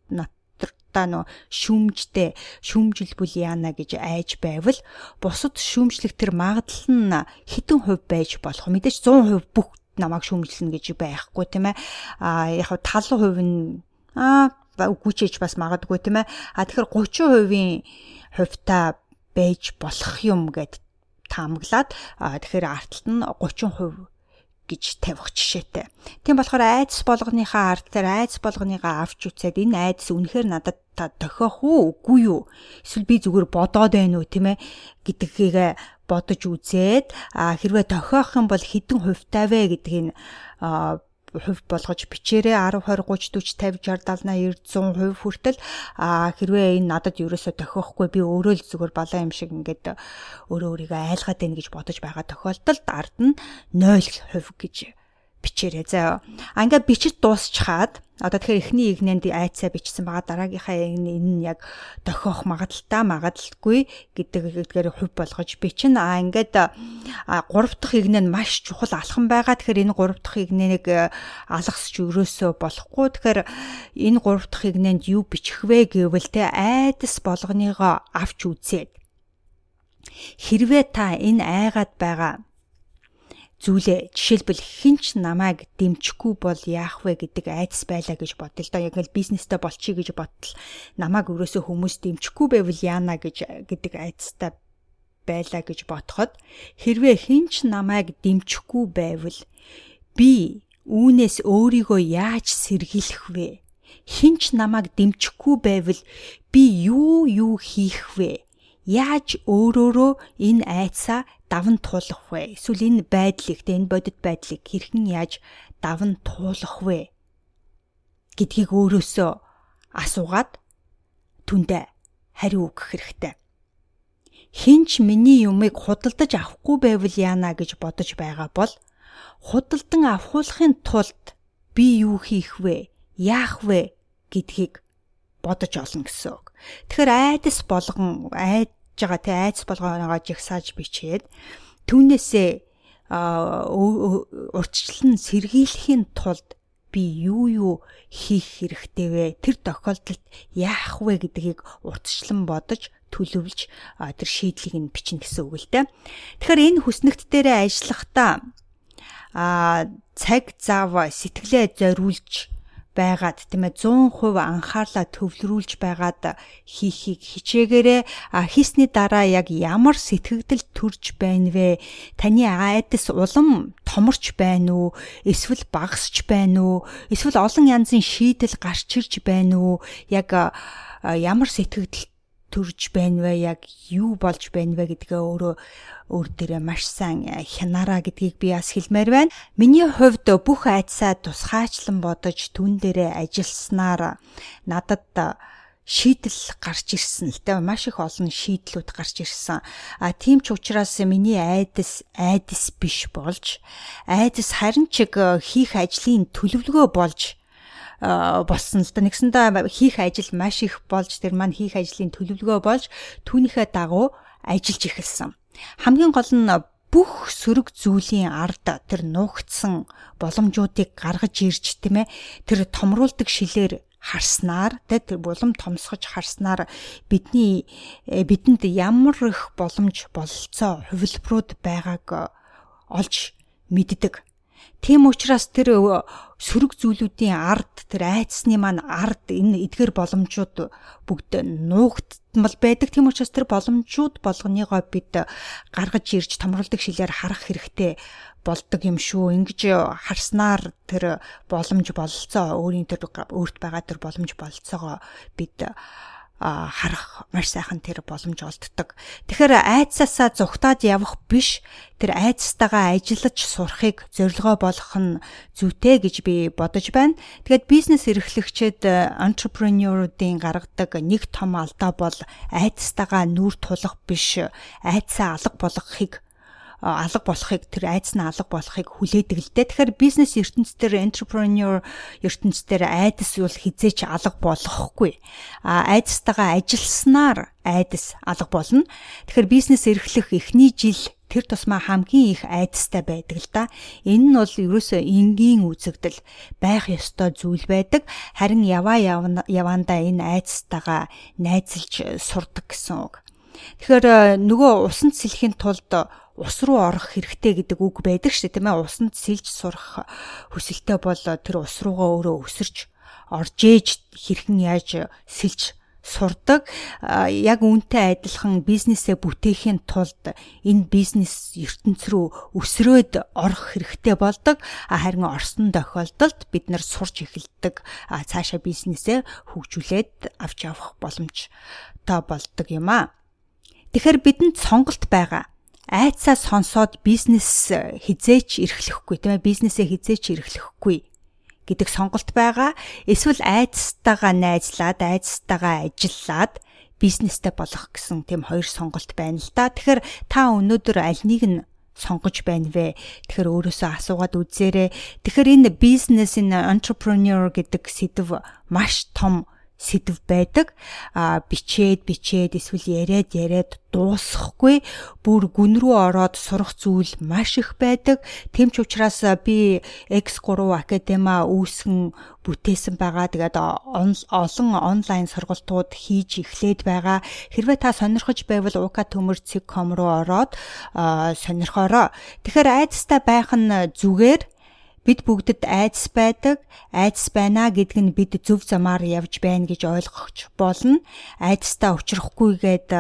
та 0.92 1.04
нөө 1.04 1.24
шүүмжтэй 1.52 2.32
шүүмжилбүл 2.64 3.34
яана 3.36 3.72
гэж 3.76 4.00
айж 4.00 4.40
байвал 4.40 4.78
бусад 5.22 5.60
шүүмжлэх 5.60 6.16
тэр 6.16 6.32
магадлал 6.32 6.88
нь 6.88 7.12
хэдэн 7.52 7.78
хувь 7.84 8.04
байж 8.08 8.40
болох 8.40 8.66
мэдээж 8.72 9.04
100% 9.04 9.52
бүх 9.52 9.68
намайг 9.98 10.24
шүүмжилнэ 10.24 10.72
гэж 10.74 10.86
байхгүй 10.98 11.44
тийм 11.50 11.70
ээ 11.70 11.76
а 12.22 12.50
яг 12.54 12.70
70% 12.70 13.42
нь 13.42 13.82
а 14.14 14.50
үгүйчээж 14.78 15.42
бас 15.42 15.58
магадгүй 15.58 15.98
тийм 15.98 16.22
ээ 16.22 16.26
а 16.26 16.64
тэгэхээр 16.64 16.88
30% 16.90 17.82
хувьтай 18.38 18.86
байж 19.34 19.62
болох 19.82 20.14
юм 20.22 20.50
гэд 20.54 20.78
таамаглаад 21.28 21.92
тэгэхээр 22.18 22.66
арталт 22.66 23.06
нь 23.06 23.22
30% 23.22 24.08
гэж 24.68 25.00
тавих 25.00 25.32
жишээтэй. 25.32 25.88
Тийм 26.22 26.36
болохоор 26.36 26.60
айдас 26.60 27.00
болгоныхаа 27.00 27.72
ард 27.72 27.88
дээр 27.88 28.28
айдас 28.28 28.36
болгоныгаа 28.36 29.00
авч 29.00 29.32
үцээд 29.32 29.56
энэ 29.64 29.96
айдас 29.96 30.12
үнэхээр 30.12 30.44
надад 30.44 30.76
та 30.92 31.08
тохиох 31.08 31.64
уу 31.64 31.96
үгүй 31.96 32.28
юу? 32.28 32.40
Эсвэл 32.84 33.08
би 33.08 33.16
зүгээр 33.16 33.48
бодоод 33.48 33.96
байна 33.96 34.20
уу 34.20 34.28
тийм 34.28 34.52
ээ 34.52 34.60
гэдгийг 35.08 35.56
бодож 36.08 36.40
үзээд 36.42 37.06
хэрвээ 37.36 37.84
тохиох 37.92 38.34
юм 38.40 38.46
бол 38.48 38.64
хэдэн 38.64 38.98
хувьтай 39.04 39.44
вэ 39.46 39.60
гэдгийг 39.76 40.16
хувь 41.32 41.62
болгож 41.68 42.08
бичээрээ 42.08 42.56
10 42.56 42.80
20 42.88 43.04
30 43.04 43.44
40 43.44 43.84
50 43.84 43.84
60 43.84 43.84
70 43.84 44.16
80 44.24 44.56
100% 44.64 45.20
хүртэл 45.20 45.58
а 46.00 46.32
хэрвээ 46.32 46.80
энэ 46.80 46.88
надад 46.88 47.20
ерөөсө 47.20 47.52
тохиохгүй 47.52 48.08
би 48.08 48.20
өөрөө 48.24 48.54
л 48.56 48.64
зүгээр 48.64 48.92
балаа 48.96 49.20
юм 49.20 49.32
шиг 49.32 49.52
ингээд 49.52 49.92
өөрөө 50.48 50.70
өөрийгөө 50.72 51.00
айлгаад 51.12 51.40
байна 51.40 51.58
гэж 51.60 51.68
бодож 51.68 51.98
байгаа 52.00 52.24
тохиолдолд 52.24 52.84
ард 52.88 53.16
нь 53.20 53.36
0% 53.76 54.56
гэж 54.56 54.97
бичээрэй. 55.48 55.88
За 55.88 56.20
а 56.52 56.60
ингээд 56.60 56.84
бичиж 56.84 57.16
дуусчаад 57.24 58.04
одоо 58.20 58.42
тэгэхээр 58.42 58.60
эхний 58.60 58.90
игнэнд 58.92 59.30
айцаа 59.30 59.70
бичсэн 59.72 60.04
байгаа 60.04 60.26
дараагийнхаа 60.26 60.74
энэ 60.74 61.22
нь 61.22 61.46
яг 61.46 61.62
дохиох 62.02 62.44
магадaltaа 62.44 63.06
магадaltaгүй 63.06 63.86
гэдэг 64.12 64.42
гэдгээр 64.68 64.88
хувь 64.90 65.14
болгож 65.14 65.50
бичнэ. 65.62 65.96
А 65.96 66.18
ингээд 66.18 66.52
гурав 67.46 67.72
дахь 67.78 67.94
игнэ 67.94 68.26
нь 68.26 68.32
маш 68.32 68.66
чухал 68.66 68.90
алхам 68.90 69.30
байгаа. 69.30 69.54
Тэгэхээр 69.54 69.82
энэ 69.86 69.94
гурав 69.94 70.18
дахь 70.18 70.44
игнэнийг 70.44 70.86
алгасч 71.46 71.94
өрөөсөө 72.02 72.58
болохгүй. 72.58 73.06
Тэгэхээр 73.14 73.40
энэ 73.96 74.18
гурав 74.18 74.50
дахь 74.50 74.66
игнэнд 74.66 75.06
юу 75.06 75.22
бичих 75.22 75.62
вэ 75.62 75.86
гэвэл 75.86 76.28
те 76.28 76.50
айдас 76.50 77.22
болгоныгоо 77.22 78.02
авч 78.10 78.50
үзээд 78.50 78.90
хэрвээ 80.42 80.84
та 80.90 81.14
энэ 81.14 81.42
айгаад 81.44 81.92
байгаа 82.02 82.42
зүйлээ 83.58 84.14
жишээлбэл 84.14 84.62
хинч 84.62 85.18
намайг 85.18 85.66
дэмжихгүй 85.82 86.38
бол 86.38 86.60
яах 86.62 87.02
вэ 87.02 87.18
гэдэг 87.18 87.46
айдас 87.50 87.82
байлаа 87.90 88.14
гэж 88.14 88.38
бодъё 88.38 88.62
л 88.62 88.70
да. 88.70 88.78
Яг 88.78 88.94
л 88.94 89.10
бизнестэй 89.10 89.58
болчихъя 89.58 89.98
гэж 89.98 90.08
бодтол 90.14 90.54
намайг 90.94 91.26
өрөөсөө 91.26 91.66
хүмүүс 91.66 91.98
дэмжихгүй 91.98 92.46
байвал 92.54 92.80
яана 92.86 93.18
гэж 93.18 93.66
гэдэг 93.66 93.92
айдастай 93.98 94.54
байлаа 95.26 95.62
гэж 95.66 95.90
бодоход 95.90 96.32
хэрвээ 96.78 97.16
хинч 97.18 97.66
намайг 97.66 98.14
дэмжихгүй 98.22 98.84
байвал 98.94 99.38
би 100.14 100.62
үүнээс 100.86 101.44
өөрийгөө 101.44 102.00
яаж 102.00 102.46
сэргийлэх 102.48 103.28
вэ? 103.34 103.60
Хинч 104.08 104.56
намайг 104.56 104.88
дэмжихгүй 104.96 105.56
байвал 105.60 106.00
би 106.54 106.62
юу 106.88 107.28
юу 107.28 107.60
хийх 107.60 108.16
вэ? 108.16 108.47
Яаж 108.88 109.36
өөрөөрөө 109.44 110.12
энэ 110.40 110.64
айцаа 110.64 111.28
даван 111.52 111.76
туулах 111.76 112.32
вэ? 112.32 112.56
Эсвэл 112.56 112.88
энэ 112.88 113.02
байдлыг 113.04 113.60
тэ 113.60 113.76
энэ 113.76 113.90
бодит 113.92 114.16
байдлыг 114.24 114.64
хэрхэн 114.64 115.04
яаж 115.04 115.44
даван 115.84 116.16
туулах 116.24 116.80
вэ? 116.80 117.12
гэдгийг 118.38 118.70
өөрөөсөө 118.70 119.30
асуугаад 119.98 120.62
түндэ 121.42 121.90
хариу 122.38 122.70
өгөх 122.70 122.94
хэрэгтэй. 122.94 123.34
Хинч 124.54 125.02
миний 125.02 125.42
юмыг 125.42 125.74
худалдаж 125.74 126.38
авахгүй 126.38 126.76
байвал 126.78 127.16
яана 127.18 127.50
гэж 127.58 127.82
бодож 127.82 128.14
байгаа 128.14 128.48
бол 128.54 128.72
худалдан 129.42 130.06
авахуулахын 130.06 130.78
тулд 130.86 131.34
би 131.74 132.06
юу 132.06 132.22
хийх 132.22 132.62
вэ? 132.62 132.94
Яах 133.18 133.66
вэ 133.66 133.98
гэдгийг 134.30 134.86
бодож 135.42 135.72
олно 135.82 136.06
гэсэн 136.06 136.38
үг. 136.38 136.54
Тэгэхээр 136.86 137.10
айдас 137.10 137.58
болгон 137.66 138.30
айд 138.30 138.70
байгаа 139.04 139.22
те 139.22 139.32
айц 139.34 139.62
болгоноогоо 139.68 140.18
жигсааж 140.18 140.74
бичээд 140.74 141.22
түүнээсээ 141.86 142.68
урьдчилан 143.08 145.16
сэргийлэхийн 145.16 146.12
тулд 146.12 146.56
би 146.92 147.00
юу 147.24 147.48
юу 147.48 147.74
хийх 148.08 148.60
хэрэгтэй 148.60 149.08
вэ? 149.08 149.24
Тэр 149.40 149.56
тохиолдолд 149.60 150.20
яах 150.52 151.00
вэ 151.00 151.20
гэдгийг 151.20 151.64
урьдчилан 151.84 152.48
бодож 152.48 152.92
төлөвлөж 153.12 153.68
тэр 154.00 154.28
шийдлийг 154.28 154.76
нь 154.76 154.92
бичнэ 154.92 155.24
гэсэн 155.24 155.44
үг 155.48 155.56
л 155.56 155.68
дээ. 155.72 155.84
Тэгэхээр 156.40 156.64
энэ 156.64 156.80
хүснэгт 156.84 157.28
дээрээ 157.32 157.64
ажиллахдаа 157.64 158.32
а 159.36 159.88
цаг 160.16 160.56
зав 160.56 160.96
сэтгэлээ 160.96 161.76
зориулж 161.76 162.48
байгаад 162.98 163.46
тийм 163.46 163.62
ээ 163.70 163.78
100% 163.78 164.34
анхаарлаа 164.42 165.06
төвлөрүүлж 165.06 165.78
байгаад 165.78 166.34
хийхийг 166.66 167.22
хичээгээрээ 167.22 168.00
хийсний 168.50 168.90
дараа 168.90 169.22
яг 169.22 169.54
ямар 169.54 169.94
сэтгэгдэл 169.94 170.66
төрж 170.74 171.14
байна 171.22 171.54
вэ? 171.54 171.78
Таны 172.18 172.50
айдас 172.50 173.06
улам 173.14 173.78
томорч 173.86 174.34
байна 174.34 174.74
уу? 174.74 174.88
Эсвэл 175.22 175.62
багасч 175.70 176.26
байна 176.26 176.58
уу? 176.66 176.78
Эсвэл 177.06 177.38
олон 177.38 177.70
янзын 177.70 178.02
шийдэл 178.02 178.58
гарч 178.58 178.98
ирж 178.98 179.22
байна 179.22 179.62
уу? 179.62 179.76
Яг 180.10 180.34
ямар 181.06 181.46
сэтгэгдэл 181.46 182.10
төрж 182.50 182.90
байна 182.92 183.22
вэ? 183.24 183.32
Яг 183.54 183.60
юу 183.92 184.16
болж 184.16 184.50
байна 184.52 184.76
вэ 184.76 184.96
гэдгээ 184.96 185.20
өөрөө 185.20 185.54
өөр 186.08 186.26
дээрээ 186.36 186.62
маш 186.64 186.88
сайн 186.88 187.28
э, 187.28 187.44
хянараа 187.44 188.00
гэдгийг 188.00 188.36
би 188.40 188.56
бас 188.56 188.72
хэлмээр 188.72 189.10
байна. 189.12 189.34
Миний 189.60 189.84
хувьд 189.84 190.24
бүх 190.44 190.64
айдсаа 190.64 191.16
тусгайчлан 191.16 192.00
бодож 192.00 192.52
түн 192.56 192.80
дээрээ 192.80 193.12
ажилласнаар 193.16 194.16
надад 194.64 195.38
шийдэл 195.88 196.52
гарч 196.60 197.00
ирсэн 197.00 197.32
л 197.32 197.40
дээ 197.40 197.64
маш 197.64 197.88
их 197.88 197.96
олон 197.96 198.28
шийдлүүд 198.28 198.92
гарч 198.92 199.24
ирсэн. 199.24 199.64
А 200.04 200.12
тийм 200.12 200.44
ч 200.44 200.52
учраас 200.52 201.00
миний 201.00 201.40
айдас 201.40 202.04
айдас 202.12 202.68
биш 202.76 203.08
болж 203.08 203.64
айдас 204.04 204.60
харин 204.60 204.84
ч 204.92 205.08
э, 205.08 205.40
хийх 205.40 205.72
ажлын 205.72 206.28
төлөвлөгөө 206.28 206.86
болж 206.92 207.40
болсон 208.00 208.86
л 208.86 208.92
да. 208.94 209.00
Нэгсэндээ 209.02 209.66
хийх 209.66 209.98
ажил 209.98 210.30
маш 210.32 210.62
их 210.62 210.82
болж 210.86 211.10
тэр 211.18 211.34
маань 211.34 211.54
хийх 211.54 211.74
ажлын 211.74 212.14
төлөвлөгөө 212.14 212.58
болж 212.62 212.86
түүнийхээ 213.26 213.74
дагуу 213.74 214.14
ажиллаж 214.46 214.82
эхэлсэн. 214.86 215.34
Хамгийн 215.82 216.14
гол 216.14 216.30
нь 216.30 216.46
бүх 216.88 217.28
сөрөг 217.28 217.74
зүйлийн 217.74 218.32
ард 218.32 218.64
тэр 218.88 219.04
нуугдсан 219.04 219.84
боломжуудыг 220.16 220.96
гаргаж 220.96 221.36
ирж 221.44 221.82
тийм 221.82 222.06
ээ 222.06 222.10
тэр 222.48 222.64
томруулдаг 222.64 223.28
шилээр 223.28 223.84
харснаар 224.00 224.80
тэр 224.88 225.20
булам 225.20 225.52
томсгож 225.52 226.06
харснаар 226.08 226.64
бидний 227.10 227.66
э, 228.06 228.24
бидэнд 228.24 228.64
ямар 228.64 229.18
их 229.26 229.52
боломж 229.58 230.08
бололцоо 230.14 230.86
хувилбарууд 230.88 231.60
байгааг 231.60 232.32
олж 232.88 233.34
мэддэг. 233.68 234.22
Тийм 234.78 235.10
учраас 235.10 235.50
тэр 235.50 235.74
сөрөг 236.38 236.78
зүйлүүдийн 236.78 237.34
ард 237.34 237.90
тэр 237.90 238.06
айцсны 238.06 238.54
маань 238.62 238.78
ард 238.78 239.26
энэ 239.26 239.66
эдгэр 239.66 239.90
боломжууд 239.90 240.70
бүгд 241.02 241.42
нуугдмал 241.42 242.56
байдаг. 242.62 242.94
Тийм 242.94 243.10
учраас 243.10 243.34
тэр 243.34 243.50
боломжууд 243.50 244.22
болгоныгоо 244.22 244.80
бид 244.86 245.26
гаргаж 245.74 246.06
ирж 246.14 246.38
томруулдаг 246.38 246.78
шилээр 246.78 247.10
харах 247.10 247.42
хэрэгтэй 247.50 247.98
болдог 248.46 248.80
юм 248.86 249.02
шүү. 249.02 249.34
Ингэж 249.34 249.60
харснаар 250.06 250.70
тэр 250.86 251.18
боломж 251.50 251.90
бололцоо 251.90 252.46
өөрийн 252.54 252.86
тэр 252.86 253.02
өөрт 253.10 253.58
байгаа 253.58 253.82
тэр 253.82 253.98
боломж 253.98 254.38
бололцоогоо 254.38 255.02
бид 255.34 255.58
харах 256.38 257.26
маш 257.34 257.50
сайхан 257.50 257.82
тэр 257.82 258.06
боломж 258.06 258.46
олддог. 258.46 258.94
Тэгэхээр 259.26 259.58
айцсаасаа 259.58 260.30
зүгтаад 260.30 260.86
явах 260.86 261.18
биш 261.26 261.66
тэр 261.98 262.14
айцтайгаа 262.14 262.94
ажиллаж 262.94 263.36
сурахыг 263.42 264.06
зорилгоо 264.14 264.54
болгох 264.54 264.94
нь 264.94 265.18
зүйтэй 265.58 265.98
гэж 265.98 266.22
би 266.22 266.46
бодож 266.54 266.94
байна. 266.94 267.18
Тэгээд 267.42 267.66
бизнес 267.66 268.06
эрхлэгчид 268.06 268.86
entrepreneur-уудын 268.86 270.38
гаргадаг 270.38 270.94
нэг 271.02 271.26
том 271.34 271.58
алдаа 271.58 271.90
бол 271.90 272.18
айцтайгаа 272.54 273.26
нүүр 273.26 273.58
тулах 273.58 273.98
биш 274.06 274.38
айцсаа 274.86 275.34
алга 275.34 275.58
болгохыг 275.58 276.22
алга 276.80 277.18
болохыг 277.26 277.66
тэр 277.66 277.90
айдас 277.90 278.14
нь 278.14 278.22
алга 278.22 278.46
болохыг 278.46 278.86
хүлээдэг 278.86 279.38
л 279.38 279.50
дээ. 279.50 279.66
Тэгэхээр 279.74 279.92
бизнес 279.98 280.38
ертөнцийн 280.38 281.10
entrepreneur 281.10 281.82
ертөнцийн 282.22 282.86
айдас 282.86 283.34
бол 283.34 283.50
хизээч 283.50 284.06
алга 284.06 284.38
болохгүй. 284.38 285.18
А 285.66 285.90
айдастайгаа 285.90 286.54
ажилласнаар 286.54 287.50
айдас 287.66 288.14
алга 288.22 288.46
болно. 288.46 288.86
Тэгэхээр 289.26 289.48
бизнес 289.50 289.90
эрхлэх 289.90 290.30
эхний 290.30 290.70
жил 290.70 291.10
тэр 291.28 291.44
тусмаа 291.44 291.82
хамгийн 291.82 292.32
их 292.32 292.42
айдастай 292.46 293.02
байдаг 293.02 293.36
л 293.36 293.48
да. 293.52 293.62
Энэ 294.06 294.24
нь 294.32 294.36
бол 294.38 294.48
ерөөсөө 294.48 295.02
энгийн 295.02 295.66
үзэгдэл 295.66 296.18
байх 296.62 296.88
ёстой 296.88 297.34
зүйл 297.36 297.66
байдаг. 297.68 298.08
Харин 298.38 298.64
яваа 298.64 298.96
явандаа 299.44 299.98
энэ 299.98 300.24
айдастайгаа 300.40 301.10
найзалж 301.36 302.22
сурдаг 302.22 302.70
гэсэн 302.70 302.96
үг. 303.02 303.20
Тэгэхээр 303.76 304.06
э, 304.08 304.16
нөгөө 304.40 304.88
усанд 304.88 305.12
сэлхийн 305.12 305.54
тулд 305.60 305.92
ус 306.38 306.56
руу 306.62 306.78
орох 306.78 307.12
хэрэгтэй 307.12 307.60
гэдэг 307.60 307.78
үг 307.82 308.00
байдаг 308.00 308.30
шүү 308.30 308.48
дээ 308.48 308.56
тийм 308.62 308.70
ээ. 308.70 308.80
Усанд 308.86 309.14
сэлж 309.18 309.46
сурах 309.50 310.06
хүсэлтэй 310.54 310.96
бол 311.02 311.18
тэр 311.18 311.56
ус 311.60 311.76
руугаа 311.82 312.08
өөрөө 312.16 312.36
өсөрч 312.46 312.86
орж 313.34 313.58
ээж 313.58 313.86
хэрхэн 314.14 314.58
яаж 314.62 315.10
сэлж 315.26 315.74
сурдаг. 316.08 316.64
Яг 317.28 317.60
үүнтэй 317.60 318.16
адилхан 318.16 318.64
бизнесээ 318.64 319.18
бүтээхийн 319.20 319.84
тулд 319.84 320.32
энэ 320.64 320.88
бизнес 320.88 321.52
ертөнц 321.58 322.08
рүү 322.08 322.54
өсрөөд 322.56 323.34
орох 323.36 323.76
хэрэгтэй 323.76 324.16
болдог. 324.16 324.56
Харин 324.88 325.26
орсон 325.28 325.74
тохиолдолд 325.74 326.48
бид 326.48 326.72
нар 326.72 326.80
сурч 326.86 327.28
эхэлдэг. 327.28 327.84
Цаашаа 328.08 328.62
бизнесээ 328.62 329.26
хөгжүүлээд 329.52 330.38
авч 330.40 330.58
явах 330.64 330.96
боломжтой 331.02 332.20
болдог 332.24 332.66
юм 332.72 332.88
а 332.88 333.17
Тэгэхээр 333.92 334.18
бидэнд 334.20 334.56
сонголт 334.60 335.08
байгаа. 335.08 335.48
Айцаа 335.88 336.36
сонсоод 336.36 337.00
бизнес 337.00 337.72
хизээч 337.72 338.60
эрхлэхгүй 338.60 339.16
тийм 339.16 339.40
ээ 339.40 339.46
бизнесээ 339.48 339.88
хизээч 339.88 340.36
эрхлэхгүй 340.36 341.08
гэдэг 341.64 341.88
сонголт 341.88 342.32
байгаа. 342.36 342.76
Эсвэл 343.08 343.40
айцтайгаа 343.40 344.36
найзлаад, 344.36 345.00
айцтайгаа 345.00 345.88
ажиллаад 345.88 346.60
бизнестэй 347.00 347.52
болох 347.56 347.88
гэсэн 347.92 348.28
тийм 348.28 348.44
хоёр 348.44 348.68
сонголт 348.68 349.16
байна 349.16 349.40
л 349.40 349.50
да. 349.56 349.72
Тэгэхээр 349.72 350.00
та 350.28 350.52
өнөөдөр 350.52 350.98
аль 351.00 351.24
нэг 351.24 351.42
нь 351.48 351.58
сонгож 351.96 352.42
байна 352.44 352.68
вэ? 352.72 352.96
Тэгэхээр 353.28 353.48
өөрөөсөө 353.48 353.90
асуугаад 353.96 354.34
үзээрэй. 354.38 354.88
Тэгэхээр 355.24 355.48
энэ 355.56 355.70
бизнес 355.76 356.38
энэ 356.38 356.56
entrepreneur 356.56 357.50
гэдэг 357.52 357.84
сэдв 357.86 358.38
маш 358.70 359.10
том 359.12 359.46
сэдв 359.78 360.18
байдаг. 360.26 360.74
А 361.14 361.40
бичээд 361.46 362.02
бичээд 362.02 362.58
эсвэл 362.58 362.82
яриад 363.06 363.30
яриад 363.32 363.78
дуусахгүй 363.94 364.82
бүр 365.24 365.48
гүн 365.48 365.78
рүү 365.80 365.94
ороод 365.96 366.34
сурах 366.34 366.74
зүйл 366.74 367.14
маш 367.22 367.56
их 367.62 367.78
байдаг. 367.78 368.20
Тэмч 368.52 368.82
учраас 368.82 369.22
би 369.46 369.80
X3 370.10 370.58
Академа 370.74 371.46
үүсгэн 371.46 372.12
бүтээсэн 372.42 372.98
байгаа. 372.98 373.30
Тэгээд 373.30 373.56
олон 374.28 374.68
онлайн 374.76 375.30
сургалтууд 375.30 375.94
хийж 375.94 376.42
эхлээд 376.42 376.82
байгаа. 376.82 377.22
Хэрвээ 377.54 377.78
та 377.78 377.94
сонирхож 377.94 378.44
байвал 378.50 378.76
uka.com 378.82 379.88
руу 379.94 380.10
ороод 380.26 380.58
сонирхороо. 381.38 382.10
Тэгэхээр 382.44 382.68
айдастай 382.68 383.20
байх 383.24 383.54
нь 383.54 383.70
зүгээр 383.94 384.57
бид 385.08 385.24
бүгдэд 385.24 385.64
айдас 385.64 386.12
байдаг. 386.12 386.60
Айдас 386.92 387.32
байна 387.32 387.72
гэдг 387.72 387.96
нь 387.96 388.12
бид 388.12 388.36
зөв 388.44 388.60
замаар 388.60 389.00
явж 389.00 389.40
байна 389.40 389.64
гэж 389.64 389.88
ойлгох 389.88 390.28
болно. 390.60 391.00
Айдастай 391.40 391.96
учрахгүйгээд 391.96 392.92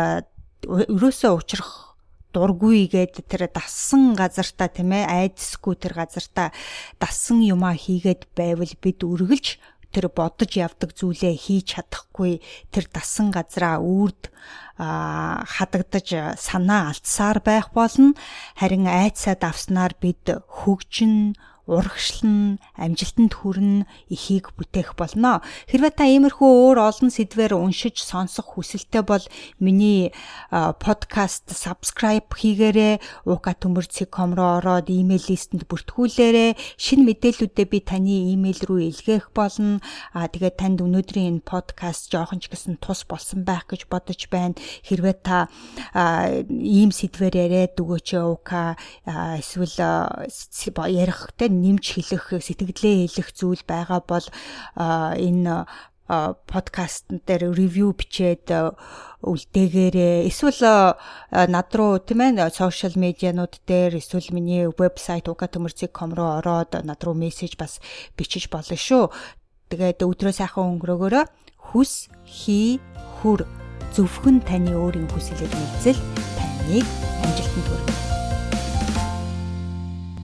өрөөсөө 0.64 1.32
учрах 1.36 1.88
дургүй 2.32 2.88
гээд 2.88 3.28
тэр 3.28 3.52
дассан 3.52 4.16
газартаа 4.16 4.72
тийм 4.72 4.96
ээ 4.96 5.04
айдасгүй 5.04 5.74
тэр 5.76 6.00
газартаа 6.00 6.48
дассан 6.96 7.44
юмаа 7.44 7.76
хийгээд 7.76 8.32
байвал 8.32 8.72
бид 8.80 9.00
үргэлж 9.04 9.60
тэр 9.92 10.12
бодож 10.12 10.52
явдаг 10.52 10.92
зүйлээ 10.92 11.34
хийж 11.36 11.76
чадахгүй 11.76 12.44
тэр 12.68 12.84
дасан 12.92 13.32
газраа 13.32 13.80
үрд 13.80 14.28
хадагдаж 14.76 16.36
санаа 16.36 16.92
алдсаар 16.92 17.40
байх 17.40 17.72
болно 17.72 18.12
харин 18.60 18.84
айцаа 18.84 19.34
давснаар 19.34 19.96
бид 19.96 20.28
хөгжин 20.28 21.32
урагшлан, 21.68 22.56
амжилтанд 22.80 23.36
хүрнэ, 23.36 23.84
эхийг 24.08 24.56
бүтээх 24.56 24.96
болно. 24.96 25.44
Хэрвээ 25.68 25.92
та 25.92 26.08
иймэрхүү 26.08 26.48
өөр 26.48 26.80
олон 26.80 27.12
сэдвээр 27.12 27.52
уншиж 27.52 28.00
сонсох 28.00 28.56
хүсэлтэй 28.56 29.04
бол 29.04 29.20
миний 29.60 30.16
подкаст 30.48 31.52
subscribe 31.52 32.32
хийгээрэй. 32.32 33.04
uka.com 33.28 34.30
руу 34.32 34.64
ороод 34.64 34.88
имэйл 34.88 35.28
листэнд 35.28 35.68
бүртгүүлээрэй. 35.68 36.56
Шинэ 36.80 37.04
мэдээллүүдээ 37.04 37.66
би 37.68 37.78
таны 37.84 38.32
имэйл 38.32 38.64
рүү 38.64 38.80
илгээх 38.88 39.36
болно. 39.36 39.84
Аа 40.16 40.32
тэгээд 40.32 40.56
танд 40.56 40.80
өнөөдрийн 40.80 41.38
энэ 41.38 41.44
подкаст 41.44 42.08
жоохон 42.08 42.40
ч 42.40 42.48
гэсэн 42.48 42.80
тус 42.80 43.04
болсон 43.04 43.44
байх 43.44 43.68
гэж 43.68 43.92
бодож 43.92 44.24
байна. 44.32 44.56
Хэрвээ 44.88 45.16
та 45.20 45.52
ийм 46.48 46.90
сэдвээр 46.96 47.36
яриад 47.36 47.76
өгөөч 47.76 48.08
ука 48.24 48.80
эсвэл 49.04 49.76
ярих 50.88 51.20
те 51.36 51.57
нэмж 51.58 51.84
хэлэх, 51.98 52.38
сэтгэлдээ 52.38 53.10
хэлэх 53.10 53.28
зүйл 53.34 53.62
байгаа 53.66 54.00
бол 54.06 54.26
энэ 54.78 55.66
подкаст 56.08 57.12
дээр 57.28 57.52
ревю 57.52 57.92
бичээд 57.92 58.48
үлдээгээрээ 59.20 60.24
эсвэл 60.32 60.96
над 61.28 61.68
руу 61.76 62.00
тийм 62.00 62.24
ээ 62.24 62.48
сошиал 62.48 62.96
медианууд 62.96 63.60
дээр 63.68 64.00
эсвэл 64.00 64.32
миний 64.32 64.64
вебсайт 64.72 65.28
ukatömөрцig.com 65.28 66.16
руу 66.16 66.40
ороод 66.40 66.80
над 66.80 67.00
руу 67.04 67.12
мессеж 67.12 67.60
бас 67.60 67.84
бичиж 68.16 68.48
болно 68.48 68.72
шүү. 68.72 69.12
Тэгээд 69.68 70.00
өдрөө 70.00 70.32
сайхан 70.32 70.80
өнгөрөөгөөрөө 70.80 71.24
хүс 71.60 72.08
хий 72.24 72.80
хүр 73.20 73.44
зөвхөн 73.92 74.40
таны 74.48 74.72
өөрийн 74.72 75.12
хүсэлээр 75.12 75.52
үйлцэл 75.52 76.00
таныг 76.40 76.86
амжилтанд 77.20 77.68
хүргэх 77.68 77.87